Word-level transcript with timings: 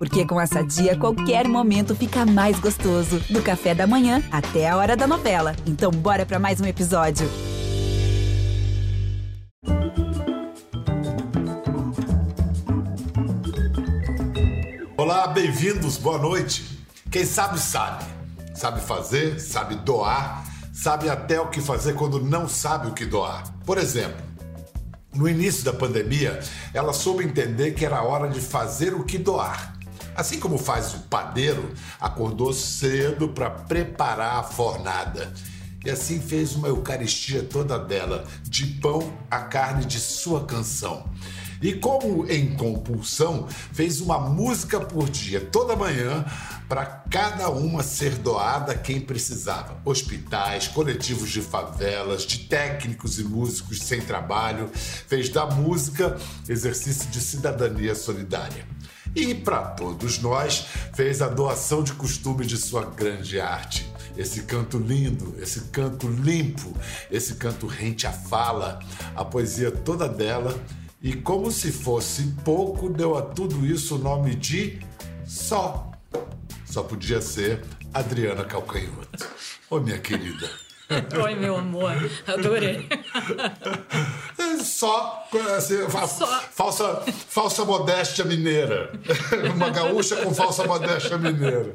Porque 0.00 0.24
com 0.24 0.40
essa 0.40 0.64
dia, 0.64 0.96
qualquer 0.96 1.46
momento 1.46 1.94
fica 1.94 2.24
mais 2.24 2.58
gostoso. 2.58 3.20
Do 3.28 3.42
café 3.42 3.74
da 3.74 3.86
manhã 3.86 4.22
até 4.32 4.66
a 4.66 4.74
hora 4.74 4.96
da 4.96 5.06
novela. 5.06 5.54
Então, 5.66 5.90
bora 5.90 6.24
para 6.24 6.38
mais 6.38 6.58
um 6.58 6.64
episódio. 6.64 7.28
Olá, 14.96 15.26
bem-vindos, 15.26 15.98
boa 15.98 16.16
noite. 16.16 16.82
Quem 17.10 17.26
sabe, 17.26 17.60
sabe. 17.60 18.06
Sabe 18.54 18.80
fazer, 18.80 19.38
sabe 19.38 19.74
doar, 19.74 20.46
sabe 20.72 21.10
até 21.10 21.38
o 21.38 21.48
que 21.48 21.60
fazer 21.60 21.92
quando 21.92 22.24
não 22.24 22.48
sabe 22.48 22.88
o 22.88 22.94
que 22.94 23.04
doar. 23.04 23.52
Por 23.66 23.76
exemplo, 23.76 24.24
no 25.14 25.28
início 25.28 25.62
da 25.62 25.74
pandemia, 25.74 26.40
ela 26.72 26.94
soube 26.94 27.22
entender 27.22 27.72
que 27.72 27.84
era 27.84 28.02
hora 28.02 28.30
de 28.30 28.40
fazer 28.40 28.94
o 28.94 29.04
que 29.04 29.18
doar. 29.18 29.78
Assim 30.20 30.38
como 30.38 30.58
faz 30.58 30.92
o 30.92 30.98
padeiro, 30.98 31.72
acordou 31.98 32.52
cedo 32.52 33.30
para 33.30 33.48
preparar 33.48 34.36
a 34.36 34.42
fornada. 34.42 35.32
E 35.82 35.88
assim 35.88 36.20
fez 36.20 36.54
uma 36.54 36.68
Eucaristia 36.68 37.42
toda 37.42 37.78
dela, 37.78 38.26
de 38.42 38.66
pão 38.66 39.16
a 39.30 39.38
carne 39.38 39.86
de 39.86 39.98
sua 39.98 40.44
canção. 40.44 41.08
E 41.62 41.72
como 41.72 42.26
em 42.30 42.54
compulsão, 42.54 43.48
fez 43.72 44.02
uma 44.02 44.20
música 44.20 44.78
por 44.78 45.08
dia, 45.08 45.40
toda 45.40 45.74
manhã, 45.74 46.22
para 46.68 46.84
cada 46.84 47.48
uma 47.48 47.82
ser 47.82 48.14
doada 48.16 48.74
quem 48.74 49.00
precisava. 49.00 49.80
Hospitais, 49.86 50.68
coletivos 50.68 51.30
de 51.30 51.40
favelas, 51.40 52.26
de 52.26 52.40
técnicos 52.40 53.18
e 53.18 53.24
músicos 53.24 53.78
sem 53.78 54.02
trabalho. 54.02 54.70
Fez 54.74 55.30
da 55.30 55.46
música 55.46 56.18
exercício 56.46 57.08
de 57.08 57.22
cidadania 57.22 57.94
solidária. 57.94 58.66
E 59.14 59.34
para 59.34 59.62
todos 59.62 60.20
nós, 60.20 60.66
fez 60.94 61.20
a 61.20 61.28
doação 61.28 61.82
de 61.82 61.92
costume 61.92 62.46
de 62.46 62.56
sua 62.56 62.84
grande 62.84 63.40
arte. 63.40 63.90
Esse 64.16 64.42
canto 64.42 64.78
lindo, 64.78 65.34
esse 65.40 65.62
canto 65.70 66.08
limpo, 66.08 66.74
esse 67.10 67.34
canto 67.34 67.66
rente 67.66 68.06
à 68.06 68.12
fala, 68.12 68.78
a 69.14 69.24
poesia 69.24 69.70
toda 69.70 70.08
dela 70.08 70.54
e 71.02 71.14
como 71.14 71.50
se 71.50 71.72
fosse 71.72 72.34
pouco, 72.44 72.90
deu 72.90 73.16
a 73.16 73.22
tudo 73.22 73.64
isso 73.64 73.96
o 73.96 73.98
nome 73.98 74.34
de 74.34 74.78
Só. 75.24 75.90
Só 76.66 76.82
podia 76.82 77.22
ser 77.22 77.64
Adriana 77.94 78.44
Calcanhoto. 78.44 79.24
Ô, 79.70 79.76
oh, 79.76 79.80
minha 79.80 79.98
querida. 79.98 80.50
Oi, 81.24 81.34
meu 81.36 81.56
amor. 81.56 81.94
Adorei. 82.26 82.86
Só, 84.58 85.26
assim, 85.56 85.78
Só. 85.90 86.26
Falsa, 86.52 87.02
falsa 87.28 87.64
modéstia 87.64 88.24
mineira. 88.24 88.92
Uma 89.54 89.70
gaúcha 89.70 90.16
com 90.16 90.34
falsa 90.34 90.64
modéstia 90.64 91.16
mineira. 91.18 91.72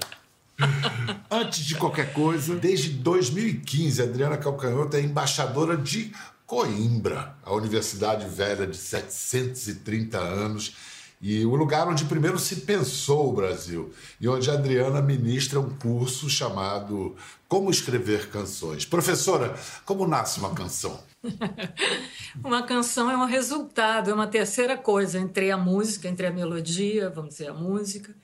Antes 1.30 1.66
de 1.66 1.76
qualquer 1.76 2.14
coisa, 2.14 2.56
desde 2.56 2.90
2015, 2.90 4.02
Adriana 4.02 4.38
Calcanhoto 4.38 4.96
é 4.96 5.02
embaixadora 5.02 5.76
de 5.76 6.12
Coimbra, 6.46 7.36
a 7.44 7.54
universidade 7.54 8.28
velha 8.28 8.68
de 8.68 8.78
730 8.78 10.18
anos 10.18 10.76
e 11.22 11.46
o 11.46 11.56
lugar 11.56 11.88
onde 11.88 12.06
primeiro 12.06 12.38
se 12.38 12.58
pensou 12.58 13.30
o 13.30 13.34
Brasil 13.34 13.92
e 14.22 14.28
onde 14.28 14.50
a 14.50 14.54
Adriana 14.54 15.02
ministra 15.02 15.60
um 15.60 15.72
curso 15.72 16.30
chamado 16.30 17.16
Como 17.48 17.72
Escrever 17.72 18.30
Canções. 18.30 18.86
Professora, 18.86 19.56
como 19.86 20.08
nasce 20.08 20.40
uma 20.40 20.54
canção? 20.54 21.00
uma 22.44 22.64
canção 22.64 23.10
é 23.10 23.18
um 23.18 23.26
resultado, 23.26 24.10
é 24.10 24.14
uma 24.14 24.28
terceira 24.28 24.78
coisa 24.78 25.20
entre 25.20 25.52
a 25.52 25.58
música, 25.58 26.08
entre 26.08 26.28
a 26.28 26.32
melodia, 26.32 27.10
vamos 27.10 27.32
dizer, 27.32 27.50
a 27.50 27.54
música, 27.54 28.16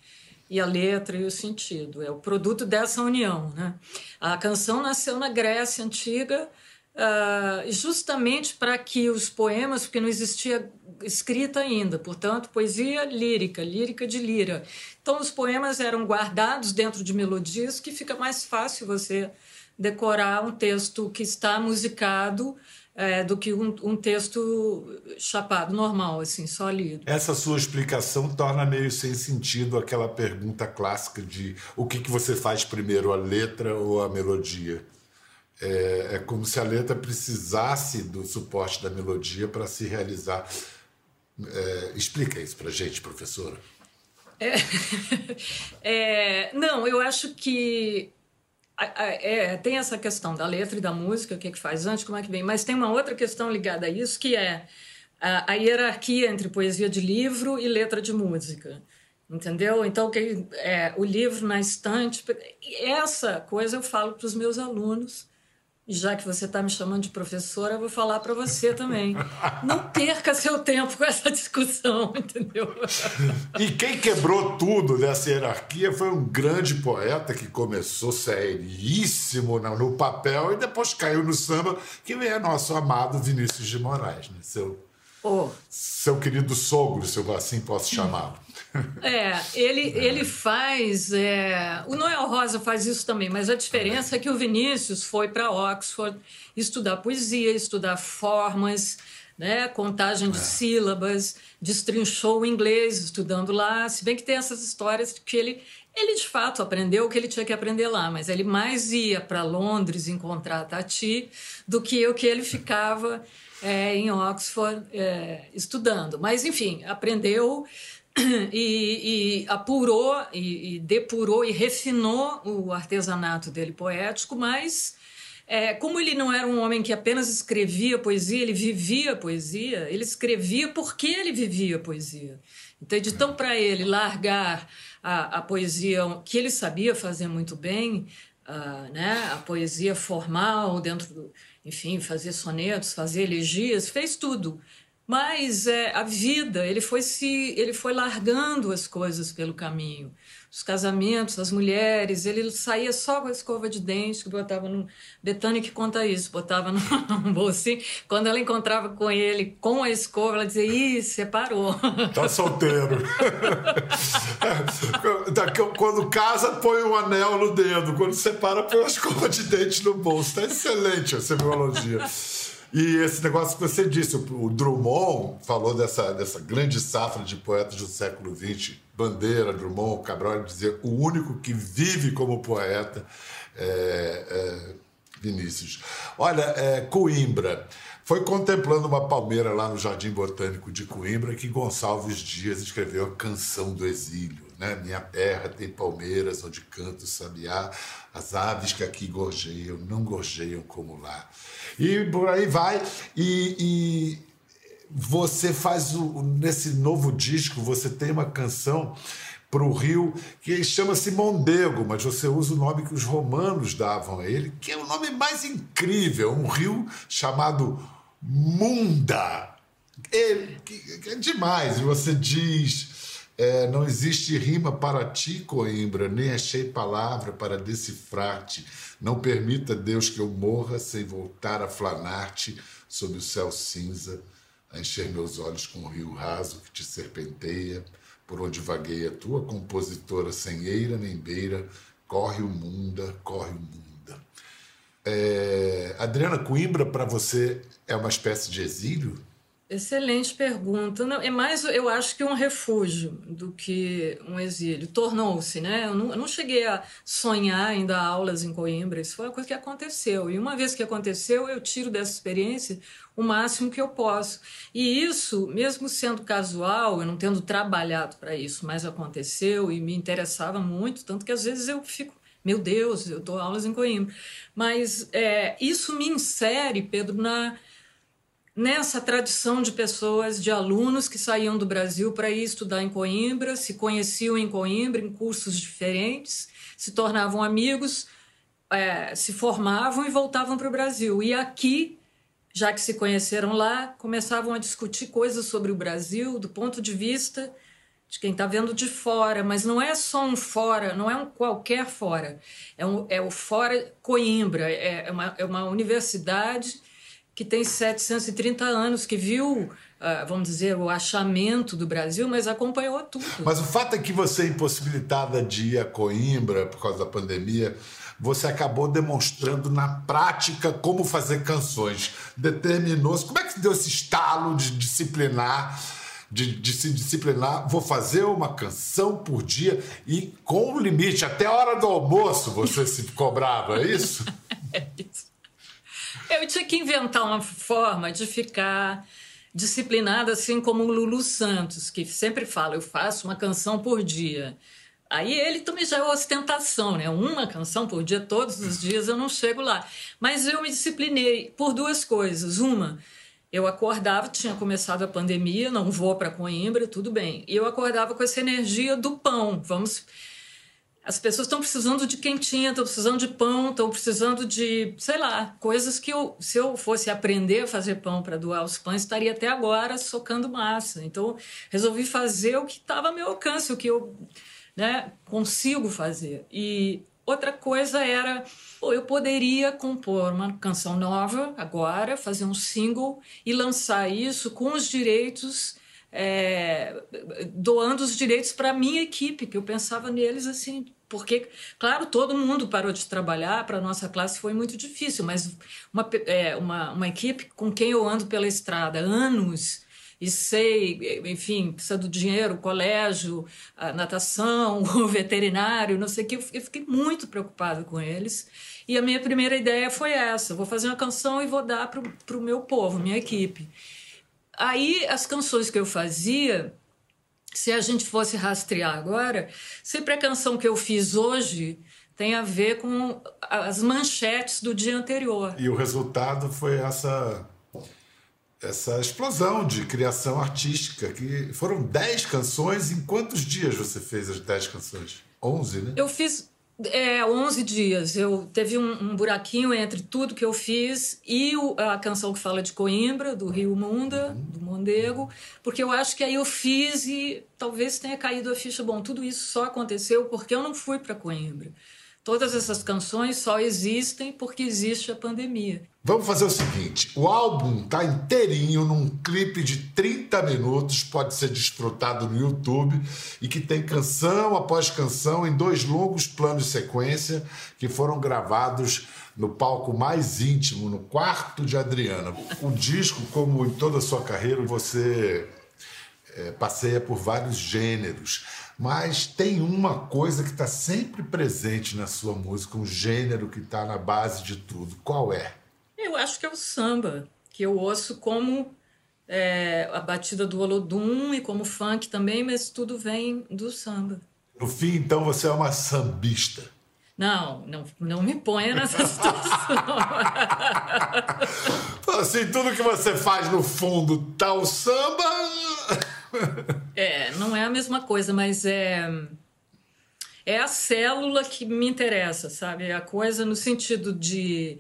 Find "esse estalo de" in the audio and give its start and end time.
323.72-324.72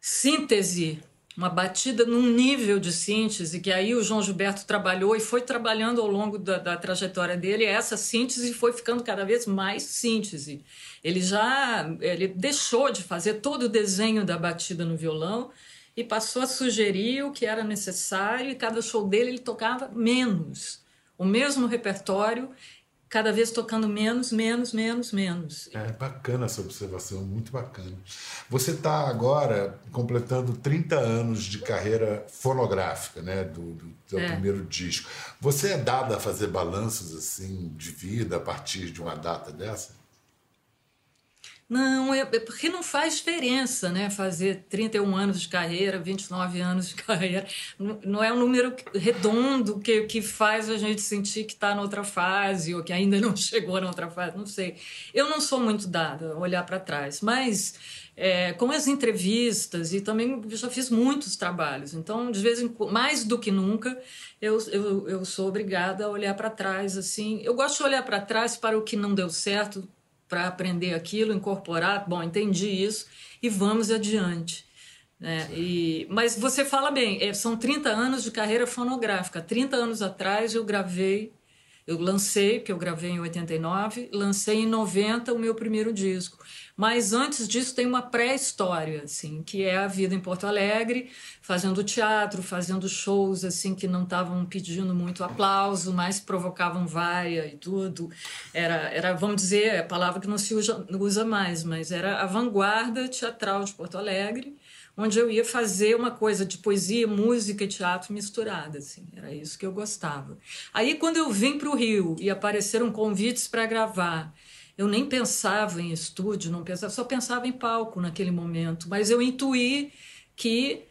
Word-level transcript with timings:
síntese 0.00 1.02
uma 1.36 1.48
batida 1.48 2.04
num 2.04 2.22
nível 2.22 2.78
de 2.78 2.92
síntese 2.92 3.60
que 3.60 3.72
aí 3.72 3.94
o 3.94 4.02
João 4.02 4.22
Gilberto 4.22 4.64
trabalhou 4.66 5.16
e 5.16 5.20
foi 5.20 5.40
trabalhando 5.40 6.00
ao 6.00 6.06
longo 6.06 6.38
da, 6.38 6.58
da, 6.58 6.76
trajetória 6.76 7.36
dele 7.36 7.64
essa 7.64 7.96
síntese 7.96 8.54
foi 8.54 8.72
ficando 8.72 9.02
cada 9.02 9.24
vez 9.24 9.44
mais 9.46 9.82
síntese 9.82 10.64
ele 11.02 11.20
já 11.20 11.90
ele 12.00 12.28
deixou 12.28 12.90
de 12.92 13.02
fazer 13.02 13.34
todo 13.34 13.64
o 13.64 13.68
desenho 13.68 14.24
da 14.24 14.38
batida 14.38 14.84
no 14.84 14.96
violão 14.96 15.50
e 15.96 16.02
passou 16.02 16.42
a 16.42 16.46
sugerir 16.46 17.22
o 17.24 17.32
que 17.32 17.46
era 17.46 17.62
necessário 17.62 18.50
e 18.50 18.54
cada 18.54 18.82
show 18.82 19.06
dele 19.08 19.30
ele 19.30 19.38
tocava 19.38 19.88
menos 19.88 20.84
o 21.16 21.24
mesmo 21.24 21.66
repertório 21.66 22.50
cada 23.08 23.32
vez 23.32 23.52
tocando 23.52 23.88
menos, 23.88 24.32
menos, 24.32 24.72
menos, 24.72 25.12
menos. 25.12 25.70
É 25.72 25.92
bacana 25.92 26.46
essa 26.46 26.60
observação, 26.60 27.22
muito 27.22 27.52
bacana. 27.52 27.96
Você 28.50 28.72
está 28.72 29.08
agora 29.08 29.78
completando 29.92 30.52
30 30.54 30.98
anos 30.98 31.44
de 31.44 31.60
carreira 31.60 32.26
fonográfica, 32.28 33.22
né, 33.22 33.44
do, 33.44 33.74
do 33.74 33.94
seu 34.08 34.18
é. 34.18 34.32
primeiro 34.32 34.64
disco. 34.64 35.08
Você 35.40 35.74
é 35.74 35.78
dada 35.78 36.16
a 36.16 36.20
fazer 36.20 36.48
balanços 36.48 37.16
assim 37.16 37.72
de 37.76 37.90
vida 37.90 38.38
a 38.38 38.40
partir 38.40 38.90
de 38.90 39.00
uma 39.00 39.14
data 39.14 39.52
dessa? 39.52 39.94
Não, 41.68 42.12
é, 42.12 42.20
é 42.20 42.40
porque 42.40 42.68
não 42.68 42.82
faz 42.82 43.16
diferença, 43.16 43.90
né? 43.90 44.10
Fazer 44.10 44.66
31 44.68 45.16
anos 45.16 45.40
de 45.40 45.48
carreira, 45.48 45.98
29 45.98 46.60
anos 46.60 46.88
de 46.88 46.94
carreira. 47.02 47.46
Não 47.78 48.22
é 48.22 48.32
um 48.32 48.38
número 48.38 48.74
redondo 48.94 49.80
que, 49.80 50.02
que 50.02 50.20
faz 50.20 50.68
a 50.68 50.76
gente 50.76 51.00
sentir 51.00 51.44
que 51.44 51.54
está 51.54 51.74
na 51.74 51.80
outra 51.80 52.04
fase 52.04 52.74
ou 52.74 52.82
que 52.82 52.92
ainda 52.92 53.18
não 53.20 53.34
chegou 53.36 53.80
na 53.80 53.86
outra 53.86 54.10
fase, 54.10 54.36
não 54.36 54.46
sei. 54.46 54.76
Eu 55.12 55.28
não 55.30 55.40
sou 55.40 55.58
muito 55.58 55.86
dada 55.88 56.34
a 56.34 56.38
olhar 56.38 56.64
para 56.66 56.78
trás, 56.78 57.22
mas 57.22 57.74
é, 58.16 58.52
com 58.52 58.70
as 58.70 58.86
entrevistas 58.86 59.94
e 59.94 60.00
também 60.02 60.42
já 60.50 60.68
fiz 60.68 60.90
muitos 60.90 61.34
trabalhos. 61.34 61.94
Então, 61.94 62.30
de 62.30 62.40
vez 62.40 62.60
em 62.60 62.74
mais 62.90 63.24
do 63.24 63.38
que 63.38 63.50
nunca, 63.50 63.98
eu, 64.40 64.58
eu, 64.70 65.08
eu 65.08 65.24
sou 65.24 65.48
obrigada 65.48 66.04
a 66.04 66.08
olhar 66.10 66.34
para 66.34 66.50
trás. 66.50 66.96
assim. 66.98 67.40
Eu 67.42 67.54
gosto 67.54 67.78
de 67.78 67.84
olhar 67.84 68.02
para 68.02 68.20
trás 68.20 68.56
para 68.56 68.78
o 68.78 68.82
que 68.82 68.96
não 68.96 69.14
deu 69.14 69.30
certo 69.30 69.88
para 70.28 70.46
aprender 70.46 70.94
aquilo, 70.94 71.32
incorporar. 71.32 72.08
Bom, 72.08 72.22
entendi 72.22 72.68
isso 72.68 73.06
e 73.42 73.48
vamos 73.48 73.90
adiante. 73.90 74.66
Né? 75.18 75.48
E, 75.52 76.06
mas 76.10 76.38
você 76.38 76.64
fala 76.64 76.90
bem, 76.90 77.22
é, 77.22 77.32
são 77.32 77.56
30 77.56 77.88
anos 77.88 78.22
de 78.22 78.30
carreira 78.30 78.66
fonográfica. 78.66 79.40
30 79.40 79.76
anos 79.76 80.02
atrás 80.02 80.54
eu 80.54 80.64
gravei, 80.64 81.32
eu 81.86 82.00
lancei, 82.00 82.60
que 82.60 82.72
eu 82.72 82.78
gravei 82.78 83.10
em 83.10 83.20
89, 83.20 84.08
lancei 84.12 84.60
em 84.62 84.66
90 84.66 85.32
o 85.32 85.38
meu 85.38 85.54
primeiro 85.54 85.92
disco. 85.92 86.38
Mas 86.76 87.12
antes 87.12 87.46
disso 87.46 87.74
tem 87.74 87.86
uma 87.86 88.02
pré-história, 88.02 89.02
assim, 89.04 89.42
que 89.42 89.62
é 89.62 89.76
a 89.76 89.86
vida 89.86 90.14
em 90.14 90.18
Porto 90.18 90.46
Alegre, 90.46 91.10
fazendo 91.40 91.84
teatro, 91.84 92.42
fazendo 92.42 92.88
shows 92.88 93.44
assim 93.44 93.74
que 93.74 93.86
não 93.86 94.02
estavam 94.04 94.44
pedindo 94.46 94.94
muito 94.94 95.22
aplauso, 95.22 95.92
mas 95.92 96.18
provocavam 96.18 96.86
vaia 96.86 97.46
e 97.46 97.56
tudo. 97.56 98.10
Era, 98.52 98.74
era 98.88 99.12
vamos 99.12 99.36
dizer, 99.36 99.78
a 99.78 99.84
palavra 99.84 100.20
que 100.20 100.26
não 100.26 100.38
se 100.38 100.54
usa, 100.54 100.86
usa 100.90 101.24
mais, 101.24 101.62
mas 101.62 101.92
era 101.92 102.22
a 102.22 102.26
vanguarda 102.26 103.08
teatral 103.08 103.62
de 103.62 103.72
Porto 103.72 103.96
Alegre 103.96 104.56
onde 104.96 105.18
eu 105.18 105.30
ia 105.30 105.44
fazer 105.44 105.96
uma 105.96 106.10
coisa 106.10 106.44
de 106.44 106.58
poesia, 106.58 107.06
música 107.06 107.64
e 107.64 107.68
teatro 107.68 108.12
misturada, 108.12 108.78
assim. 108.78 109.06
Era 109.16 109.34
isso 109.34 109.58
que 109.58 109.66
eu 109.66 109.72
gostava. 109.72 110.38
Aí 110.72 110.94
quando 110.96 111.16
eu 111.16 111.30
vim 111.30 111.58
para 111.58 111.68
o 111.68 111.76
Rio 111.76 112.16
e 112.18 112.30
apareceram 112.30 112.90
convites 112.92 113.48
para 113.48 113.66
gravar 113.66 114.34
eu 114.76 114.88
nem 114.88 115.06
pensava 115.06 115.80
em 115.80 115.92
estúdio, 115.92 116.50
não 116.50 116.64
pensava, 116.64 116.92
só 116.92 117.04
pensava 117.04 117.46
em 117.46 117.52
palco 117.52 118.00
naquele 118.00 118.30
momento. 118.30 118.88
Mas 118.88 119.08
eu 119.10 119.22
intuí 119.22 119.92
que 120.34 120.82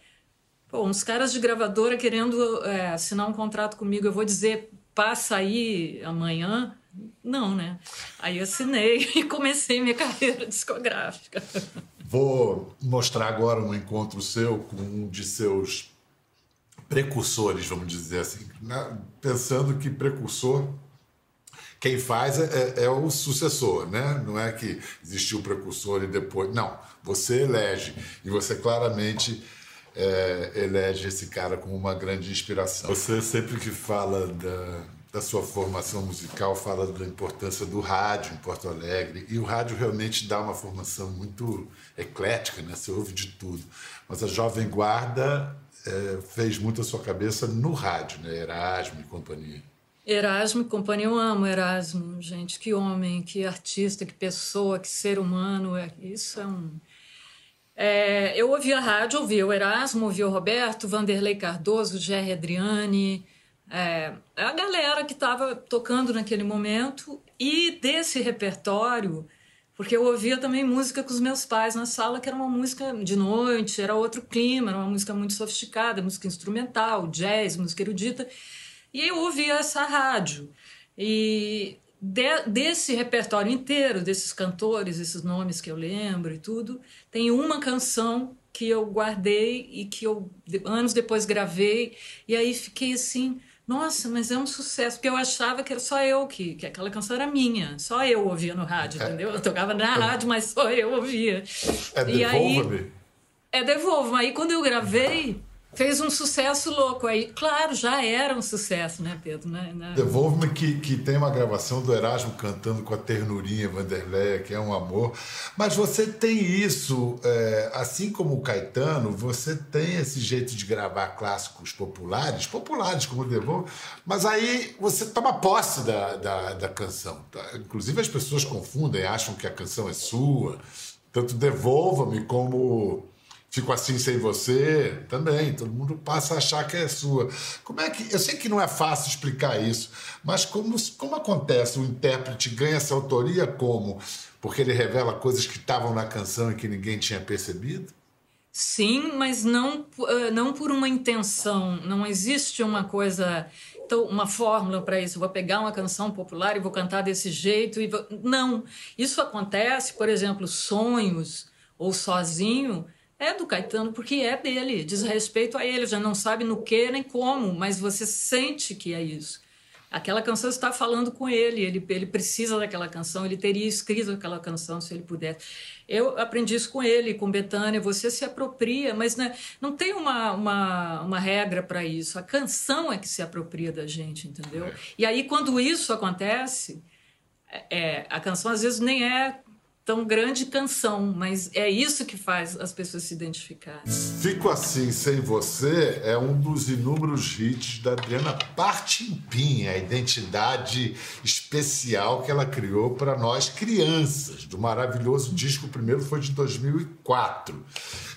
pô, 0.69 0.86
uns 0.86 1.03
caras 1.03 1.33
de 1.33 1.39
gravadora 1.39 1.98
querendo 1.98 2.63
é, 2.65 2.89
assinar 2.89 3.27
um 3.27 3.33
contrato 3.33 3.77
comigo, 3.77 4.07
eu 4.07 4.12
vou 4.12 4.24
dizer, 4.24 4.72
passa 4.95 5.36
aí 5.36 6.01
amanhã. 6.03 6.77
Não, 7.23 7.55
né? 7.55 7.79
Aí 8.19 8.39
assinei 8.39 9.09
e 9.15 9.23
comecei 9.23 9.81
minha 9.81 9.95
carreira 9.95 10.45
discográfica. 10.45 11.41
Vou 12.05 12.75
mostrar 12.81 13.27
agora 13.27 13.62
um 13.62 13.73
encontro 13.73 14.21
seu 14.21 14.59
com 14.59 14.75
um 14.75 15.07
de 15.07 15.23
seus 15.23 15.91
precursores, 16.88 17.65
vamos 17.65 17.88
dizer 17.88 18.19
assim. 18.19 18.47
Pensando 19.19 19.77
que 19.79 19.89
precursor 19.89 20.67
quem 21.83 22.00
faz 22.00 22.39
é, 22.39 22.75
é, 22.77 22.83
é, 22.85 22.89
o 22.89 23.12
sucessor, 23.12 23.89
né? 23.89 24.23
Não 24.25 24.39
é 24.39 24.53
que 24.53 24.79
existiu 25.03 25.39
o 25.39 25.41
precursor 25.41 26.01
e 26.01 26.07
depois. 26.07 26.55
Não, 26.55 26.79
você 27.03 27.41
elege. 27.41 27.93
E 28.23 28.29
você 28.29 28.55
claramente 28.55 29.43
é, 29.93 30.51
elege 30.55 31.09
esse 31.09 31.27
cara 31.27 31.57
como 31.57 31.75
uma 31.75 31.93
grande 31.93 32.31
inspiração. 32.31 32.89
Você 32.89 33.21
sempre 33.21 33.59
que 33.59 33.69
fala 33.69 34.27
da, 34.27 34.83
da 35.13 35.22
sua 35.22 35.43
formação 35.43 36.01
musical, 36.01 36.55
fala 36.55 36.91
da 36.91 37.05
importância 37.05 37.67
do 37.67 37.79
rádio 37.79 38.34
em 38.34 38.38
Porto 38.38 38.67
Alegre. 38.67 39.27
E 39.29 39.38
o 39.38 39.43
rádio 39.43 39.77
realmente 39.77 40.27
dá 40.27 40.41
uma 40.41 40.55
formação 40.55 41.12
muito 41.12 41.67
eclética, 41.96 42.63
né? 42.63 42.75
Você 42.75 42.89
ouve 42.91 43.13
de 43.13 43.27
tudo. 43.27 43.63
Mas 44.10 44.24
a 44.24 44.27
Jovem 44.27 44.67
Guarda 44.67 45.55
é, 45.86 46.20
fez 46.20 46.58
muito 46.58 46.82
a 46.82 46.84
sua 46.84 47.00
cabeça 47.00 47.46
no 47.46 47.74
rádio, 47.74 48.22
né? 48.24 48.36
Erasmo 48.36 49.01
e 49.01 49.03
companhia. 49.03 49.62
Erasmo 50.03 50.63
e 50.63 50.65
companhia, 50.65 51.05
eu 51.05 51.15
amo 51.15 51.46
Erasmo, 51.46 52.20
gente, 52.20 52.60
que 52.60 52.74
homem, 52.74 53.22
que 53.22 53.46
artista, 53.46 54.08
que 54.08 54.13
pessoa, 54.13 54.79
que 54.79 54.88
ser 54.88 55.20
humano, 55.20 55.77
é, 55.77 55.93
isso 56.01 56.41
é 56.41 56.48
um... 56.48 56.72
É, 57.75 58.34
eu 58.36 58.51
ouvia 58.51 58.79
a 58.79 58.82
rádio, 58.82 59.20
ouvia 59.20 59.46
o 59.46 59.53
Erasmo, 59.53 60.05
ouvia 60.05 60.27
o 60.27 60.32
Roberto, 60.32 60.88
Vanderlei 60.88 61.36
Cardoso, 61.36 62.00
Jerry 62.00 62.32
Adriani, 62.32 63.25
é, 63.70 64.13
a 64.36 64.51
galera 64.53 65.03
que 65.03 65.13
estava 65.13 65.55
tocando 65.55 66.13
naquele 66.13 66.43
momento, 66.43 67.22
e 67.39 67.72
desse 67.82 68.22
repertório, 68.22 69.27
porque 69.75 69.96
eu 69.98 70.05
ouvia 70.05 70.38
também 70.38 70.63
música 70.63 71.03
com 71.03 71.12
os 71.12 71.20
meus 71.20 71.46
pais 71.46 71.75
na 71.75 71.86
sala, 71.86 72.20
que 72.20 72.29
era 72.29 72.36
uma 72.36 72.48
música 72.48 72.93
de 73.03 73.15
noite, 73.15 73.82
era 73.82 73.96
outro 73.96 74.22
clima, 74.22 74.72
era 74.72 74.77
uma 74.77 74.89
música 74.89 75.13
muito 75.13 75.34
sofisticada, 75.34 76.01
música 76.01 76.27
instrumental, 76.27 77.08
jazz, 77.08 77.58
música 77.58 77.82
erudita, 77.82 78.27
e 78.93 79.08
eu 79.08 79.17
ouvia 79.17 79.55
essa 79.55 79.84
rádio. 79.84 80.53
E 80.98 81.77
de, 82.00 82.43
desse 82.48 82.93
repertório 82.93 83.51
inteiro, 83.51 84.01
desses 84.01 84.34
cantores, 84.34 85.00
esses 85.00 85.24
nomes 85.24 85.62
que 85.62 85.72
eu 85.72 85.75
lembro 85.75 86.34
e 86.34 86.38
tudo, 86.38 86.82
tem 87.10 87.32
uma 87.32 87.60
canção 87.60 88.38
que 88.51 88.70
eu 88.70 88.86
guardei 88.86 89.67
e 89.72 89.86
que 89.86 90.05
eu 90.05 90.29
anos 90.65 90.93
depois 90.93 91.25
gravei. 91.25 91.98
E 92.27 92.36
aí 92.36 92.53
fiquei 92.53 92.93
assim. 92.93 93.41
Nossa, 93.65 94.10
mas 94.10 94.29
é 94.29 94.38
um 94.38 94.46
sucesso, 94.46 94.98
porque 94.98 95.08
eu 95.08 95.15
achava 95.15 95.63
que 95.63 95.72
era 95.72 95.79
só 95.79 96.03
eu 96.03 96.27
que, 96.27 96.55
que 96.55 96.65
aquela 96.65 96.89
canção 96.89 97.15
era 97.15 97.25
minha, 97.25 97.79
só 97.79 98.05
eu 98.05 98.27
ouvia 98.27 98.53
no 98.53 98.65
rádio, 98.65 99.01
é. 99.01 99.05
entendeu? 99.05 99.29
Eu 99.29 99.41
tocava 99.41 99.74
na 99.74 99.96
rádio, 99.96 100.27
mas 100.27 100.46
só 100.46 100.70
eu 100.70 100.93
ouvia. 100.96 101.43
É 101.96 102.03
Devolva-me? 102.03 102.91
É 103.51 103.63
Devolva-me. 103.63 104.20
Aí 104.20 104.32
quando 104.34 104.51
eu 104.51 104.62
gravei, 104.62 105.41
Fez 105.75 105.99
um 105.99 106.09
sucesso 106.09 106.69
louco 106.69 107.07
aí. 107.07 107.31
Claro, 107.35 107.73
já 107.73 108.03
era 108.05 108.35
um 108.35 108.41
sucesso, 108.41 109.01
né, 109.01 109.19
Pedro? 109.23 109.49
Né? 109.49 109.73
né? 109.75 109.93
Devolve-me 109.95 110.53
que, 110.53 110.79
que 110.79 110.97
tem 110.97 111.17
uma 111.17 111.31
gravação 111.31 111.81
do 111.81 111.93
Erasmo 111.93 112.33
cantando 112.33 112.83
com 112.83 112.93
a 112.93 112.97
ternurinha 112.97 113.67
Vanderleia, 113.67 114.39
que 114.39 114.53
é 114.53 114.59
um 114.59 114.73
amor. 114.73 115.13
Mas 115.57 115.75
você 115.75 116.05
tem 116.05 116.37
isso, 116.37 117.19
é, 117.23 117.71
assim 117.73 118.11
como 118.11 118.35
o 118.35 118.41
Caetano, 118.41 119.11
você 119.11 119.55
tem 119.55 119.95
esse 119.95 120.19
jeito 120.19 120.55
de 120.55 120.65
gravar 120.65 121.07
clássicos 121.09 121.71
populares, 121.71 122.45
populares 122.45 123.05
como 123.05 123.25
Devolve, 123.25 123.69
mas 124.05 124.25
aí 124.25 124.75
você 124.79 125.07
toma 125.07 125.33
posse 125.33 125.81
da, 125.81 126.15
da, 126.17 126.53
da 126.53 126.69
canção. 126.69 127.19
Tá? 127.31 127.41
Inclusive 127.55 127.99
as 127.99 128.07
pessoas 128.07 128.45
confundem, 128.45 129.05
acham 129.05 129.33
que 129.33 129.47
a 129.47 129.51
canção 129.51 129.89
é 129.89 129.93
sua. 129.93 130.59
Tanto 131.11 131.33
Devolva-me 131.35 132.25
como 132.25 133.07
Fico 133.53 133.72
assim 133.72 134.00
sem 134.00 134.17
você, 134.17 135.05
também. 135.07 135.53
Todo 135.53 135.72
mundo 135.72 135.95
passa 135.95 136.33
a 136.33 136.38
achar 136.38 136.65
que 136.65 136.75
é 136.75 136.88
sua. 136.88 137.29
Como 137.63 137.79
é 137.79 137.89
que. 137.91 138.12
Eu 138.12 138.17
sei 138.17 138.36
que 138.36 138.50
não 138.50 138.60
é 138.60 138.67
fácil 138.67 139.10
explicar 139.10 139.62
isso, 139.62 139.91
mas 140.24 140.43
como, 140.43 140.75
como 140.98 141.15
acontece? 141.15 141.77
O 141.77 141.83
intérprete 141.83 142.50
ganha 142.50 142.77
essa 142.77 142.95
autoria 142.95 143.45
como? 143.45 144.01
Porque 144.41 144.60
ele 144.60 144.74
revela 144.74 145.13
coisas 145.13 145.45
que 145.45 145.60
estavam 145.60 145.93
na 145.93 146.03
canção 146.03 146.51
e 146.51 146.55
que 146.55 146.67
ninguém 146.67 146.98
tinha 146.98 147.19
percebido? 147.19 147.93
Sim, 148.51 149.12
mas 149.17 149.43
não, 149.43 149.86
eh, 150.07 150.31
não 150.31 150.51
por 150.51 150.72
uma 150.72 150.89
intenção. 150.89 151.75
Não 151.86 152.07
existe 152.07 152.63
uma 152.63 152.83
coisa, 152.83 153.45
então, 153.75 154.05
uma 154.05 154.25
fórmula 154.25 154.81
para 154.81 155.00
isso. 155.00 155.19
Vou 155.19 155.29
pegar 155.29 155.60
uma 155.60 155.72
canção 155.72 156.10
popular 156.10 156.57
e 156.57 156.60
vou 156.60 156.72
cantar 156.72 157.03
desse 157.03 157.29
jeito. 157.29 157.79
E 157.79 157.86
vou... 157.86 158.03
Não. 158.24 158.63
Isso 158.98 159.22
acontece, 159.22 159.93
por 159.93 160.10
exemplo, 160.10 160.48
sonhos 160.48 161.51
ou 161.77 161.93
sozinho 161.93 162.88
é 163.23 163.33
do 163.33 163.47
Caetano 163.47 163.93
porque 163.93 164.15
é 164.15 164.37
dele, 164.37 164.83
diz 164.83 165.01
respeito 165.03 165.57
a 165.57 165.65
ele, 165.65 165.85
já 165.85 165.99
não 165.99 166.13
sabe 166.13 166.43
no 166.43 166.61
que 166.61 166.91
nem 166.91 167.03
como, 167.03 167.53
mas 167.53 167.79
você 167.79 168.05
sente 168.05 168.75
que 168.75 168.93
é 168.93 169.01
isso. 169.01 169.41
Aquela 169.93 170.23
canção 170.23 170.49
está 170.49 170.71
falando 170.71 171.11
com 171.11 171.29
ele, 171.29 171.61
ele, 171.61 171.85
ele 171.87 172.07
precisa 172.07 172.57
daquela 172.57 172.89
canção, 172.89 173.27
ele 173.27 173.37
teria 173.37 173.67
escrito 173.67 174.11
aquela 174.11 174.39
canção 174.39 174.81
se 174.81 174.91
ele 174.91 175.03
pudesse. 175.03 175.45
Eu 175.87 176.17
aprendi 176.17 176.55
isso 176.55 176.71
com 176.71 176.81
ele, 176.81 177.13
com 177.13 177.29
Betânia, 177.29 177.79
você 177.79 178.09
se 178.09 178.25
apropria, 178.25 178.95
mas 178.95 179.15
né, 179.15 179.37
não 179.61 179.75
tem 179.75 179.93
uma, 179.93 180.31
uma, 180.31 181.01
uma 181.01 181.19
regra 181.19 181.61
para 181.61 181.85
isso. 181.85 182.17
A 182.17 182.23
canção 182.23 182.91
é 182.91 182.97
que 182.97 183.07
se 183.07 183.21
apropria 183.21 183.71
da 183.71 183.85
gente, 183.85 184.27
entendeu? 184.27 184.65
É. 184.65 184.73
E 184.97 185.05
aí, 185.05 185.25
quando 185.25 185.59
isso 185.59 185.93
acontece, 185.93 186.83
é, 187.69 188.07
a 188.09 188.19
canção 188.19 188.51
às 188.51 188.63
vezes 188.63 188.79
nem 188.79 189.03
é 189.03 189.42
tão 189.85 190.05
grande 190.05 190.45
canção, 190.45 191.13
mas 191.15 191.49
é 191.53 191.69
isso 191.69 192.05
que 192.05 192.15
faz 192.15 192.57
as 192.57 192.71
pessoas 192.71 193.03
se 193.03 193.13
identificarem. 193.13 193.81
Fico 193.85 194.49
Assim 194.49 194.91
Sem 194.91 195.19
Você 195.19 196.01
é 196.05 196.17
um 196.17 196.39
dos 196.39 196.69
inúmeros 196.69 197.37
hits 197.37 197.79
da 197.79 197.91
Adriana 197.91 198.33
Partimpim, 198.55 199.67
a 199.67 199.77
identidade 199.77 200.95
especial 201.23 202.23
que 202.23 202.31
ela 202.31 202.45
criou 202.45 202.91
para 202.91 203.17
nós 203.17 203.49
crianças, 203.49 204.45
do 204.45 204.57
maravilhoso 204.57 205.33
disco, 205.33 205.65
o 205.65 205.69
primeiro 205.69 206.01
foi 206.01 206.21
de 206.21 206.31
2004. 206.31 207.65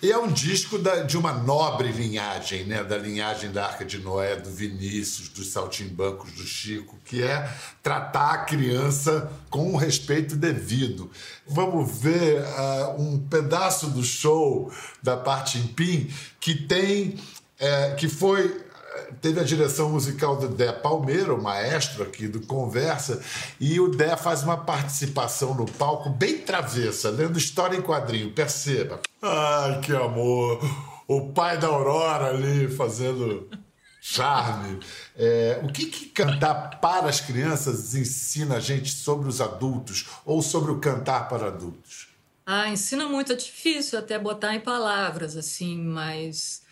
E 0.03 0.13
é 0.13 0.19
um 0.19 0.31
disco 0.31 0.79
da, 0.79 1.03
de 1.03 1.17
uma 1.19 1.33
nobre 1.33 1.91
linhagem, 1.91 2.65
né? 2.65 2.85
da 2.85 2.97
linhagem 2.97 3.51
da 3.51 3.67
Arca 3.67 3.85
de 3.85 3.99
Noé, 3.99 4.37
do 4.37 4.51
Vinícius, 4.51 5.29
dos 5.31 5.49
Saltimbancos, 5.49 6.31
do 6.33 6.45
Chico, 6.45 6.97
que 7.05 7.23
é 7.23 7.51
tratar 7.83 8.35
a 8.35 8.39
criança 8.45 9.33
com 9.51 9.73
o 9.73 9.77
respeito 9.77 10.37
devido. 10.37 11.11
Vamos 11.57 11.91
ver 12.01 12.43
uh, 12.43 13.01
um 13.01 13.19
pedaço 13.19 13.87
do 13.89 14.05
show 14.05 14.71
da 15.03 15.17
parte 15.17 15.57
em 15.57 15.67
PIN 15.67 16.11
que 16.39 16.55
tem, 16.55 17.19
é, 17.59 17.93
que 17.93 18.11
foi 18.11 18.63
teve 19.23 19.41
a 19.41 19.43
direção 19.43 19.89
musical 19.89 20.37
do 20.37 20.49
Dé 20.49 20.71
Palmeira, 20.71 21.33
o 21.33 21.43
maestro 21.43 22.03
aqui 22.03 22.29
do 22.29 22.43
Conversa, 22.43 23.23
e 23.59 23.81
o 23.81 23.89
Dé 23.89 24.17
faz 24.19 24.43
uma 24.43 24.59
participação 24.59 25.55
no 25.55 25.65
palco 25.65 26.11
bem 26.11 26.39
travessa, 26.39 27.09
lendo 27.09 27.39
história 27.39 27.75
em 27.75 27.83
quadrinho, 27.83 28.33
perceba. 28.33 29.01
Ai, 29.23 29.81
que 29.81 29.97
amor! 29.97 30.61
O 31.09 31.33
pai 31.33 31.57
da 31.57 31.69
Aurora 31.69 32.27
ali 32.27 32.69
fazendo 32.69 33.49
charme. 34.09 34.79
É, 35.17 35.61
o 35.65 35.73
que, 35.73 35.87
que 35.87 36.07
cantar 36.07 36.79
para 36.81 37.09
as 37.09 37.21
crianças 37.21 37.95
ensina 37.95 38.57
a 38.57 38.61
gente 38.61 38.93
sobre 38.93 39.29
os 39.29 39.41
adultos 39.41 40.07
ou 40.25 40.41
sobre 40.41 40.71
o 40.71 40.79
cantar 40.79 41.29
para 41.29 41.49
adultos? 41.49 42.09
Ah, 42.45 42.69
ensina 42.69 43.09
muito, 43.09 43.33
é 43.33 43.35
difícil 43.35 43.99
até 43.99 44.17
botar 44.17 44.55
em 44.55 44.61
palavras, 44.61 45.37
assim, 45.37 45.77
mas 45.79 46.63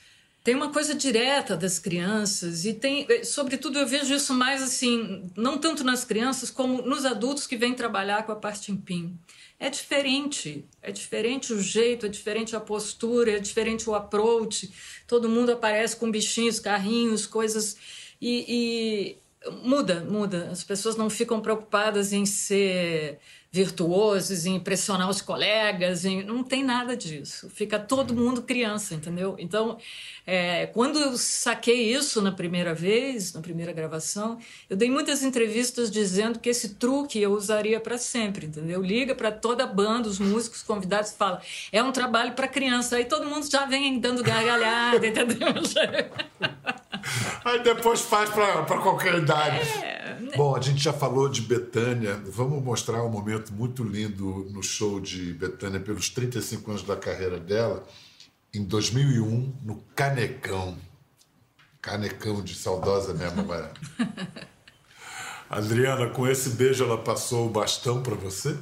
tem 0.45 0.55
uma 0.55 0.71
coisa 0.71 0.95
direta 0.95 1.57
das 1.57 1.79
crianças 1.79 2.67
e 2.67 2.75
tem, 2.75 3.07
eh, 3.09 3.25
sobretudo, 3.25 3.79
eu 3.79 3.87
vejo 3.87 4.15
isso 4.15 4.35
mais 4.35 4.63
assim, 4.63 5.25
não 5.35 5.57
tanto 5.57 5.83
nas 5.83 6.05
crianças 6.05 6.51
como 6.51 6.83
nos 6.83 7.07
adultos 7.07 7.47
que 7.47 7.57
vêm 7.57 7.73
trabalhar 7.73 8.27
com 8.27 8.33
a 8.33 8.37
parte 8.37 8.71
em 8.71 8.77
PIN. 8.77 9.19
É 9.59 9.71
diferente, 9.71 10.63
é 10.83 10.93
diferente 10.93 11.55
o 11.55 11.63
jeito, 11.63 12.05
é 12.05 12.11
diferente 12.11 12.55
a 12.55 12.61
postura, 12.61 13.31
é 13.31 13.39
diferente 13.39 13.89
o 13.89 13.95
approach. 13.95 14.71
Todo 15.07 15.31
mundo 15.31 15.51
aparece 15.51 15.97
com 15.97 16.11
bichinhos, 16.11 16.61
carrinhos, 16.61 17.27
coisas 17.27 17.79
e, 18.21 19.17
e 19.51 19.51
muda, 19.63 20.05
muda. 20.05 20.51
As 20.53 20.63
pessoas 20.63 20.95
não 20.95 21.09
ficam 21.09 21.41
preocupadas 21.41 22.13
em 22.13 22.27
ser 22.27 23.19
virtuosos, 23.55 24.47
em 24.47 24.57
impressionar 24.57 25.09
os 25.09 25.23
colegas, 25.23 26.05
em... 26.05 26.25
não 26.25 26.43
tem 26.43 26.65
nada 26.65 26.97
disso. 26.97 27.49
Fica 27.49 27.79
todo 27.79 28.13
mundo 28.13 28.43
criança, 28.43 28.97
entendeu? 28.97 29.37
Então, 29.39 29.79
é, 30.27 30.67
quando 30.67 30.99
eu 30.99 31.17
saquei 31.17 31.95
isso 31.95 32.21
na 32.21 32.33
primeira 32.33 32.75
vez, 32.75 33.33
na 33.33 33.41
primeira 33.41 33.73
gravação, 33.73 34.41
eu 34.69 34.77
dei 34.77 34.91
muitas 34.91 35.23
entrevistas 35.23 35.89
dizendo 35.89 36.41
que 36.41 36.49
esse 36.49 36.71
truque 36.71 37.23
eu 37.23 37.31
usaria 37.31 37.79
para 37.79 37.97
sempre, 37.97 38.47
entendeu? 38.47 38.83
Liga 38.83 39.15
para 39.15 39.31
toda 39.31 39.63
a 39.63 39.69
banda, 39.69 40.09
os 40.09 40.19
músicos 40.19 40.61
convidados 40.61 41.13
fala: 41.13 41.41
é 41.71 41.81
um 41.81 41.93
trabalho 41.93 42.33
para 42.33 42.49
criança. 42.49 42.97
Aí 42.97 43.05
todo 43.05 43.25
mundo 43.25 43.49
já 43.49 43.67
vem 43.67 44.01
dando 44.01 44.25
gargalhada, 44.25 44.97
entendeu? 45.07 45.47
Aí 47.45 47.63
depois 47.63 48.01
faz 48.01 48.31
para 48.31 48.81
qualquer 48.81 49.15
idade. 49.15 49.61
É? 49.81 50.04
Bom, 50.37 50.55
a 50.57 50.61
gente 50.61 50.83
já 50.83 50.93
falou 50.93 51.29
de 51.29 51.43
Betânia. 51.43 52.21
Vamos 52.27 52.63
mostrar 52.63 53.05
um 53.05 53.11
momento 53.11 53.53
muito 53.53 53.83
lindo 53.83 54.47
no 54.51 54.63
show 54.63 55.01
de 55.01 55.33
Betânia 55.35 55.81
pelos 55.81 56.09
35 56.09 56.71
anos 56.71 56.83
da 56.83 56.97
carreira 56.97 57.39
dela, 57.39 57.87
em 58.53 58.65
2001, 58.65 59.59
no 59.63 59.77
Canecão. 59.95 60.77
Canecão 61.81 62.43
de 62.43 62.55
saudosa 62.55 63.13
mesmo, 63.15 63.41
agora. 63.41 63.73
Adriana, 65.51 66.09
com 66.09 66.27
esse 66.27 66.51
beijo 66.51 66.85
ela 66.85 66.99
passou 66.99 67.47
o 67.47 67.51
bastão 67.51 68.03
para 68.03 68.15
você? 68.15 68.59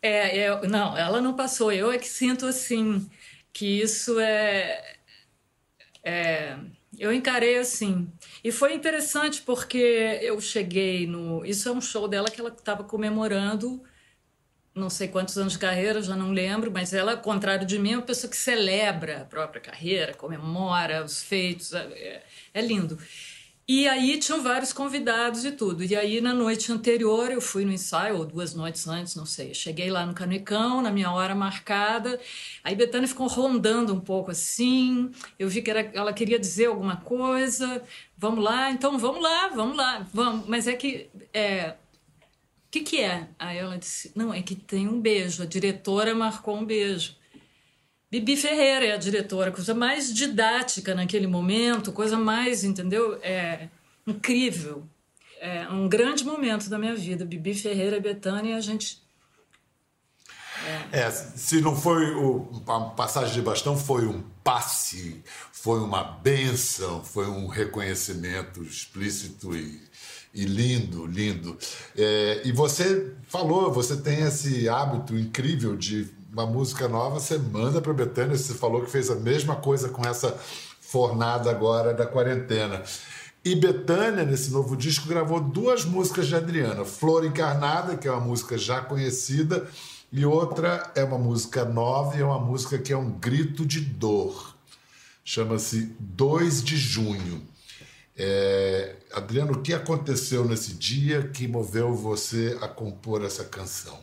É, 0.00 0.48
eu, 0.48 0.68
não, 0.68 0.96
ela 0.96 1.20
não 1.20 1.34
passou. 1.34 1.72
Eu 1.72 1.90
é 1.90 1.98
que 1.98 2.08
sinto 2.08 2.46
assim 2.46 3.10
que 3.52 3.80
isso 3.80 4.20
é, 4.20 4.96
é 6.04 6.56
eu 6.98 7.12
encarei 7.12 7.58
assim. 7.58 8.10
E 8.42 8.50
foi 8.52 8.74
interessante 8.74 9.42
porque 9.42 9.78
eu 10.22 10.40
cheguei 10.40 11.06
no. 11.06 11.44
Isso 11.44 11.68
é 11.68 11.72
um 11.72 11.80
show 11.80 12.08
dela 12.08 12.30
que 12.30 12.40
ela 12.40 12.50
estava 12.50 12.84
comemorando, 12.84 13.82
não 14.74 14.90
sei 14.90 15.08
quantos 15.08 15.36
anos 15.38 15.54
de 15.54 15.58
carreira, 15.58 16.02
já 16.02 16.14
não 16.16 16.32
lembro, 16.32 16.70
mas 16.70 16.92
ela, 16.92 17.12
ao 17.12 17.18
contrário 17.18 17.66
de 17.66 17.78
mim, 17.78 17.92
é 17.92 17.96
uma 17.96 18.02
pessoa 18.02 18.30
que 18.30 18.36
celebra 18.36 19.22
a 19.22 19.24
própria 19.24 19.60
carreira, 19.60 20.14
comemora 20.14 21.04
os 21.04 21.22
feitos. 21.22 21.72
É, 21.72 22.22
é 22.52 22.60
lindo. 22.60 22.98
E 23.68 23.88
aí 23.88 24.16
tinham 24.18 24.40
vários 24.42 24.72
convidados 24.72 25.44
e 25.44 25.50
tudo. 25.50 25.82
E 25.82 25.96
aí 25.96 26.20
na 26.20 26.32
noite 26.32 26.70
anterior 26.70 27.32
eu 27.32 27.40
fui 27.40 27.64
no 27.64 27.72
ensaio, 27.72 28.16
ou 28.18 28.24
duas 28.24 28.54
noites 28.54 28.86
antes, 28.86 29.16
não 29.16 29.26
sei. 29.26 29.52
cheguei 29.54 29.90
lá 29.90 30.06
no 30.06 30.14
Canecão, 30.14 30.80
na 30.80 30.92
minha 30.92 31.10
hora 31.10 31.34
marcada. 31.34 32.20
Aí 32.62 32.76
Betânia 32.76 33.08
ficou 33.08 33.26
rondando 33.26 33.92
um 33.92 33.98
pouco 33.98 34.30
assim. 34.30 35.10
Eu 35.36 35.48
vi 35.48 35.62
que 35.62 35.70
era, 35.70 35.80
ela 35.92 36.12
queria 36.12 36.38
dizer 36.38 36.66
alguma 36.66 36.96
coisa. 36.98 37.82
Vamos 38.16 38.44
lá, 38.44 38.70
então 38.70 38.98
vamos 38.98 39.20
lá, 39.20 39.48
vamos 39.48 39.76
lá, 39.76 40.06
vamos. 40.14 40.46
Mas 40.48 40.68
é 40.68 40.74
que. 40.74 41.10
É, 41.34 41.74
o 42.68 42.70
que, 42.70 42.80
que 42.80 43.00
é? 43.00 43.28
Aí 43.38 43.58
ela 43.58 43.78
disse: 43.78 44.12
Não, 44.14 44.32
é 44.32 44.42
que 44.42 44.54
tem 44.54 44.86
um 44.86 45.00
beijo. 45.00 45.42
A 45.42 45.46
diretora 45.46 46.14
marcou 46.14 46.56
um 46.56 46.64
beijo. 46.64 47.16
Bibi 48.16 48.34
Ferreira 48.34 48.86
é 48.86 48.92
a 48.92 48.96
diretora, 48.96 49.52
coisa 49.52 49.74
mais 49.74 50.12
didática 50.12 50.94
naquele 50.94 51.26
momento, 51.26 51.92
coisa 51.92 52.16
mais, 52.16 52.64
entendeu? 52.64 53.18
É 53.22 53.68
incrível. 54.06 54.86
É 55.38 55.68
um 55.68 55.86
grande 55.86 56.24
momento 56.24 56.70
da 56.70 56.78
minha 56.78 56.96
vida. 56.96 57.26
Bibi 57.26 57.52
Ferreira, 57.52 58.00
Betânia, 58.00 58.56
a 58.56 58.60
gente. 58.60 59.02
É. 60.90 61.00
é, 61.00 61.10
se 61.10 61.60
não 61.60 61.76
foi 61.76 62.14
o, 62.14 62.62
a 62.66 62.80
passagem 62.80 63.34
de 63.34 63.42
bastão, 63.42 63.76
foi 63.76 64.06
um 64.06 64.22
passe, 64.42 65.22
foi 65.52 65.80
uma 65.80 66.02
benção, 66.02 67.04
foi 67.04 67.26
um 67.26 67.46
reconhecimento 67.46 68.62
explícito 68.62 69.54
e, 69.54 69.78
e 70.32 70.46
lindo, 70.46 71.04
lindo. 71.04 71.58
É, 71.94 72.40
e 72.46 72.50
você 72.50 73.12
falou, 73.28 73.70
você 73.70 73.94
tem 73.94 74.22
esse 74.22 74.70
hábito 74.70 75.14
incrível 75.14 75.76
de 75.76 76.15
uma 76.36 76.44
música 76.44 76.86
nova, 76.86 77.18
você 77.18 77.38
manda 77.38 77.80
para 77.80 77.94
Betânia. 77.94 78.36
Você 78.36 78.52
falou 78.52 78.82
que 78.82 78.90
fez 78.90 79.08
a 79.08 79.14
mesma 79.14 79.56
coisa 79.56 79.88
com 79.88 80.06
essa 80.06 80.38
fornada 80.82 81.50
agora 81.50 81.94
da 81.94 82.04
quarentena. 82.04 82.82
E 83.42 83.54
Betânia, 83.54 84.22
nesse 84.22 84.50
novo 84.50 84.76
disco, 84.76 85.08
gravou 85.08 85.40
duas 85.40 85.86
músicas 85.86 86.26
de 86.26 86.34
Adriana: 86.36 86.84
Flor 86.84 87.24
Encarnada, 87.24 87.96
que 87.96 88.06
é 88.06 88.10
uma 88.10 88.20
música 88.20 88.58
já 88.58 88.82
conhecida, 88.82 89.66
e 90.12 90.26
outra 90.26 90.92
é 90.94 91.02
uma 91.02 91.16
música 91.16 91.64
nova 91.64 92.18
e 92.18 92.20
é 92.20 92.24
uma 92.24 92.38
música 92.38 92.76
que 92.76 92.92
é 92.92 92.96
um 92.96 93.12
grito 93.12 93.64
de 93.64 93.80
dor. 93.80 94.54
Chama-se 95.24 95.96
2 95.98 96.62
de 96.62 96.76
Junho. 96.76 97.42
É, 98.14 98.96
Adriano, 99.12 99.52
o 99.52 99.62
que 99.62 99.72
aconteceu 99.72 100.44
nesse 100.44 100.74
dia 100.74 101.28
que 101.28 101.48
moveu 101.48 101.94
você 101.94 102.58
a 102.60 102.68
compor 102.68 103.24
essa 103.24 103.44
canção? 103.44 103.98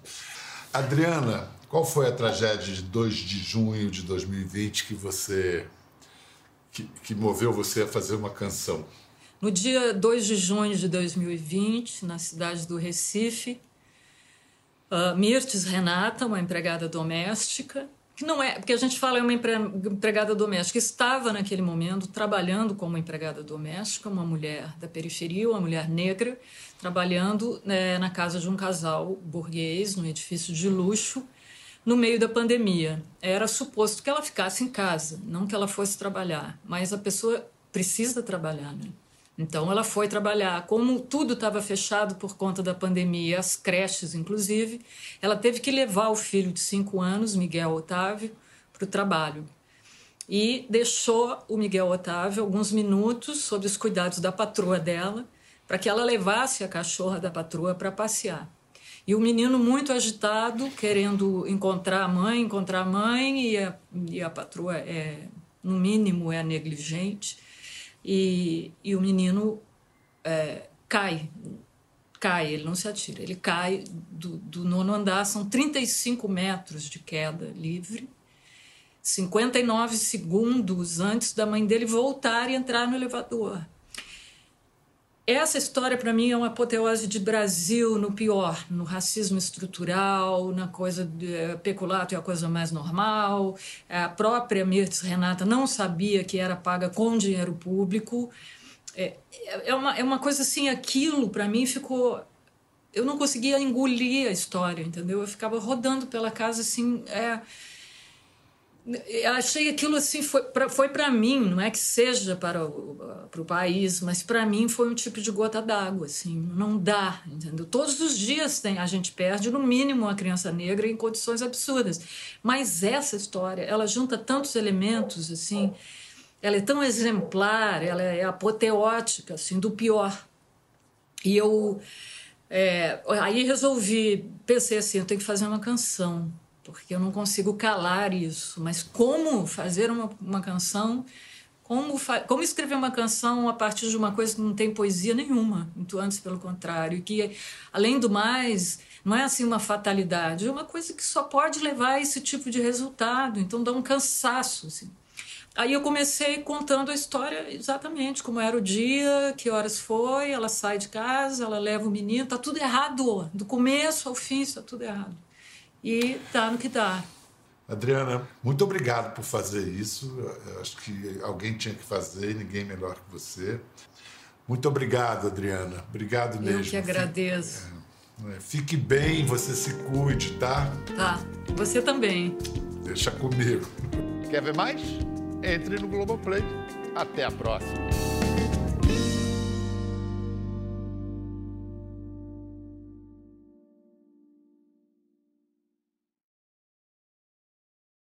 Adriana, 0.73 1.47
qual 1.69 1.85
foi 1.85 2.07
a 2.07 2.11
tragédia 2.11 2.73
de 2.73 2.81
2 2.81 3.13
de 3.13 3.37
junho 3.37 3.91
de 3.91 4.01
2020 4.01 4.85
que 4.85 4.95
você 4.95 5.67
que, 6.71 6.89
que 7.03 7.13
moveu 7.13 7.53
você 7.53 7.83
a 7.83 7.87
fazer 7.87 8.15
uma 8.15 8.31
canção? 8.31 8.83
No 9.39 9.51
dia 9.51 9.93
2 9.93 10.25
de 10.25 10.35
junho 10.35 10.75
de 10.75 10.89
2020, 10.89 12.05
na 12.05 12.17
cidade 12.17 12.67
do 12.67 12.75
Recife, 12.75 13.61
uh, 14.89 15.15
Mirtes 15.15 15.65
Renata, 15.65 16.25
uma 16.25 16.39
empregada 16.39 16.89
doméstica, 16.89 17.87
que 18.15 18.23
não 18.23 18.43
é, 18.43 18.53
porque 18.53 18.73
a 18.73 18.77
gente 18.77 18.99
fala 18.99 19.17
é 19.17 19.21
uma 19.21 19.33
empregada 19.33 20.35
doméstica, 20.35 20.77
estava 20.77 21.33
naquele 21.33 21.61
momento 21.61 22.07
trabalhando 22.07 22.75
como 22.75 22.97
empregada 22.97 23.41
doméstica, 23.41 24.07
uma 24.07 24.23
mulher 24.23 24.77
da 24.77 24.87
periferia, 24.87 25.49
uma 25.49 25.59
mulher 25.59 25.89
negra, 25.89 26.39
trabalhando 26.79 27.59
né, 27.65 27.97
na 27.97 28.11
casa 28.11 28.39
de 28.39 28.47
um 28.47 28.55
casal 28.55 29.17
burguês, 29.23 29.95
num 29.95 30.05
edifício 30.05 30.53
de 30.53 30.69
luxo, 30.69 31.25
no 31.83 31.97
meio 31.97 32.19
da 32.19 32.29
pandemia. 32.29 33.03
Era 33.21 33.47
suposto 33.47 34.03
que 34.03 34.09
ela 34.09 34.21
ficasse 34.21 34.63
em 34.63 34.69
casa, 34.69 35.19
não 35.23 35.47
que 35.47 35.55
ela 35.55 35.67
fosse 35.67 35.97
trabalhar, 35.97 36.59
mas 36.63 36.93
a 36.93 36.97
pessoa 36.97 37.49
precisa 37.71 38.21
trabalhar, 38.21 38.73
né? 38.73 38.89
Então 39.37 39.71
ela 39.71 39.83
foi 39.83 40.07
trabalhar. 40.07 40.65
Como 40.67 40.99
tudo 40.99 41.33
estava 41.33 41.61
fechado 41.61 42.15
por 42.15 42.37
conta 42.37 42.61
da 42.61 42.73
pandemia, 42.73 43.39
as 43.39 43.55
creches 43.55 44.13
inclusive, 44.13 44.81
ela 45.21 45.35
teve 45.35 45.59
que 45.59 45.71
levar 45.71 46.09
o 46.09 46.15
filho 46.15 46.51
de 46.51 46.59
cinco 46.59 47.01
anos, 47.01 47.35
Miguel 47.35 47.71
Otávio, 47.71 48.31
para 48.71 48.83
o 48.83 48.87
trabalho. 48.87 49.45
E 50.29 50.65
deixou 50.69 51.43
o 51.49 51.57
Miguel 51.57 51.87
Otávio 51.87 52.43
alguns 52.43 52.71
minutos 52.71 53.39
sob 53.39 53.65
os 53.65 53.75
cuidados 53.75 54.19
da 54.19 54.31
patroa 54.31 54.79
dela, 54.79 55.25
para 55.67 55.77
que 55.77 55.89
ela 55.89 56.03
levasse 56.03 56.63
a 56.63 56.67
cachorra 56.67 57.19
da 57.19 57.31
patroa 57.31 57.73
para 57.73 57.91
passear. 57.91 58.49
E 59.05 59.13
o 59.13 59.19
menino 59.19 59.59
muito 59.59 59.91
agitado, 59.91 60.69
querendo 60.71 61.45
encontrar 61.47 62.03
a 62.03 62.07
mãe, 62.07 62.39
encontrar 62.39 62.81
a 62.81 62.85
mãe, 62.85 63.47
e 63.47 63.57
a, 63.57 63.75
e 64.09 64.21
a 64.21 64.29
patroa 64.29 64.77
é, 64.77 65.27
no 65.61 65.77
mínimo, 65.77 66.31
é 66.31 66.41
negligente. 66.41 67.37
E, 68.03 68.71
e 68.83 68.95
o 68.95 69.01
menino 69.01 69.61
é, 70.23 70.69
cai, 70.87 71.29
cai, 72.19 72.53
ele 72.53 72.63
não 72.63 72.75
se 72.75 72.87
atira, 72.87 73.21
ele 73.21 73.35
cai 73.35 73.83
do, 74.11 74.37
do 74.37 74.63
nono 74.63 74.93
andar, 74.93 75.25
são 75.25 75.47
35 75.47 76.27
metros 76.27 76.83
de 76.83 76.99
queda 76.99 77.45
livre. 77.55 78.09
59 79.01 79.97
segundos 79.97 81.01
antes 81.01 81.33
da 81.33 81.45
mãe 81.45 81.65
dele 81.65 81.85
voltar 81.85 82.49
e 82.49 82.55
entrar 82.55 82.87
no 82.87 82.95
elevador. 82.95 83.65
Essa 85.25 85.57
história, 85.57 85.97
para 85.97 86.11
mim, 86.11 86.31
é 86.31 86.35
uma 86.35 86.47
apoteose 86.47 87.07
de 87.07 87.17
Brasil 87.17 87.97
no 87.97 88.11
pior, 88.11 88.65
no 88.69 88.83
racismo 88.83 89.37
estrutural, 89.37 90.51
na 90.51 90.67
coisa 90.67 91.05
de 91.05 91.33
é, 91.33 91.55
peculato 91.55 92.13
é 92.13 92.17
a 92.17 92.21
coisa 92.21 92.49
mais 92.49 92.73
normal. 92.73 93.57
A 93.87 94.09
própria 94.09 94.65
Mirtes 94.65 94.99
Renata 94.99 95.45
não 95.45 95.65
sabia 95.65 96.25
que 96.25 96.39
era 96.39 96.57
paga 96.57 96.89
com 96.89 97.17
dinheiro 97.17 97.53
público. 97.53 98.29
É, 98.93 99.15
é, 99.63 99.73
uma, 99.73 99.97
é 99.97 100.03
uma 100.03 100.19
coisa 100.19 100.41
assim, 100.41 100.67
aquilo 100.67 101.29
para 101.29 101.47
mim 101.47 101.65
ficou. 101.65 102.21
Eu 102.93 103.05
não 103.05 103.17
conseguia 103.17 103.57
engolir 103.57 104.27
a 104.27 104.31
história, 104.31 104.83
entendeu? 104.83 105.21
Eu 105.21 105.27
ficava 105.27 105.57
rodando 105.57 106.05
pela 106.07 106.31
casa 106.31 106.59
assim. 106.59 107.01
É, 107.07 107.39
eu 108.85 109.31
achei 109.31 109.69
aquilo 109.69 109.95
assim 109.95 110.21
foi 110.21 110.43
para 110.43 110.67
foi 110.67 110.89
mim 111.09 111.39
não 111.39 111.61
é 111.61 111.71
que 111.71 111.77
seja 111.77 112.35
para 112.35 112.65
o, 112.65 112.97
para 113.31 113.41
o 113.41 113.45
país 113.45 114.01
mas 114.01 114.21
para 114.21 114.45
mim 114.45 114.67
foi 114.67 114.89
um 114.89 114.93
tipo 114.93 115.21
de 115.21 115.31
gota 115.31 115.61
d'água 115.61 116.05
assim 116.05 116.35
não 116.53 116.77
dá 116.77 117.21
entendeu? 117.25 117.65
Todos 117.65 118.01
os 118.01 118.17
dias 118.17 118.59
tem 118.59 118.79
a 118.79 118.85
gente 118.85 119.13
perde 119.13 119.49
no 119.49 119.59
mínimo 119.59 120.01
uma 120.03 120.15
criança 120.15 120.51
negra 120.51 120.85
em 120.85 120.97
condições 120.97 121.41
absurdas. 121.41 122.01
Mas 122.41 122.83
essa 122.83 123.15
história 123.15 123.61
ela 123.61 123.87
junta 123.87 124.17
tantos 124.17 124.53
elementos 124.55 125.31
assim 125.31 125.73
ela 126.41 126.57
é 126.57 126.61
tão 126.61 126.83
exemplar 126.83 127.81
ela 127.81 128.01
é 128.01 128.25
apoteótica 128.25 129.35
assim 129.35 129.61
do 129.61 129.71
pior. 129.71 130.27
E 131.23 131.37
eu 131.37 131.79
é, 132.49 133.01
aí 133.07 133.43
resolvi 133.43 134.29
pensei 134.45 134.77
assim 134.77 134.97
eu 134.97 135.05
tenho 135.05 135.21
que 135.21 135.25
fazer 135.25 135.47
uma 135.47 135.59
canção 135.59 136.29
porque 136.71 136.95
eu 136.95 136.99
não 136.99 137.11
consigo 137.11 137.53
calar 137.53 138.13
isso. 138.13 138.61
Mas 138.61 138.81
como 138.81 139.45
fazer 139.45 139.91
uma, 139.91 140.09
uma 140.21 140.41
canção, 140.41 141.05
como, 141.63 141.99
como 142.27 142.43
escrever 142.43 142.75
uma 142.75 142.91
canção 142.91 143.49
a 143.49 143.53
partir 143.53 143.89
de 143.89 143.97
uma 143.97 144.11
coisa 144.11 144.35
que 144.35 144.41
não 144.41 144.53
tem 144.53 144.73
poesia 144.73 145.13
nenhuma, 145.13 145.69
muito 145.75 145.99
antes 145.99 146.19
pelo 146.19 146.39
contrário, 146.39 147.01
que 147.01 147.35
além 147.71 147.99
do 147.99 148.09
mais 148.09 148.79
não 149.03 149.15
é 149.15 149.23
assim 149.23 149.43
uma 149.43 149.59
fatalidade, 149.59 150.47
é 150.47 150.51
uma 150.51 150.63
coisa 150.63 150.93
que 150.93 151.03
só 151.03 151.23
pode 151.23 151.59
levar 151.59 151.95
a 151.95 152.01
esse 152.01 152.21
tipo 152.21 152.49
de 152.49 152.61
resultado, 152.61 153.39
então 153.39 153.61
dá 153.61 153.71
um 153.71 153.81
cansaço. 153.81 154.67
Assim. 154.67 154.89
Aí 155.55 155.73
eu 155.73 155.81
comecei 155.81 156.39
contando 156.39 156.89
a 156.89 156.93
história 156.93 157.53
exatamente 157.53 158.23
como 158.23 158.39
era 158.39 158.57
o 158.57 158.61
dia, 158.61 159.33
que 159.37 159.49
horas 159.49 159.79
foi, 159.79 160.31
ela 160.31 160.49
sai 160.49 160.77
de 160.77 160.87
casa, 160.87 161.43
ela 161.43 161.59
leva 161.59 161.85
o 161.85 161.91
menino, 161.91 162.25
tá 162.25 162.37
tudo 162.37 162.57
errado, 162.57 163.29
do 163.33 163.45
começo 163.45 164.07
ao 164.07 164.15
fim 164.15 164.41
está 164.41 164.61
tudo 164.61 164.83
errado 164.83 165.15
e 165.83 166.19
dá 166.31 166.49
no 166.49 166.57
que 166.57 166.69
dá. 166.69 167.03
Adriana, 167.67 168.27
muito 168.43 168.63
obrigado 168.63 169.13
por 169.13 169.23
fazer 169.23 169.67
isso. 169.67 170.15
Eu 170.47 170.61
acho 170.61 170.77
que 170.77 171.19
alguém 171.23 171.57
tinha 171.57 171.73
que 171.73 171.83
fazer 171.83 172.35
ninguém 172.35 172.65
melhor 172.65 172.95
que 172.95 173.11
você. 173.11 173.59
Muito 174.47 174.67
obrigado, 174.67 175.27
Adriana. 175.27 175.83
Obrigado 175.89 176.41
mesmo. 176.41 176.59
Eu 176.59 176.63
que 176.63 176.77
agradeço. 176.77 177.61
Fique, 178.17 178.31
é, 178.35 178.39
fique 178.39 178.77
bem, 178.77 179.25
você 179.25 179.53
se 179.53 179.73
cuide, 179.73 180.33
tá? 180.33 180.71
Tá. 180.95 181.19
Você 181.55 181.81
também. 181.81 182.37
Deixa 182.83 183.09
comigo. 183.11 183.65
Quer 184.29 184.41
ver 184.41 184.55
mais? 184.55 184.81
Entre 185.41 185.79
no 185.79 185.87
Globoplay. 185.87 186.43
Até 186.95 187.23
a 187.23 187.31
próxima. 187.31 188.22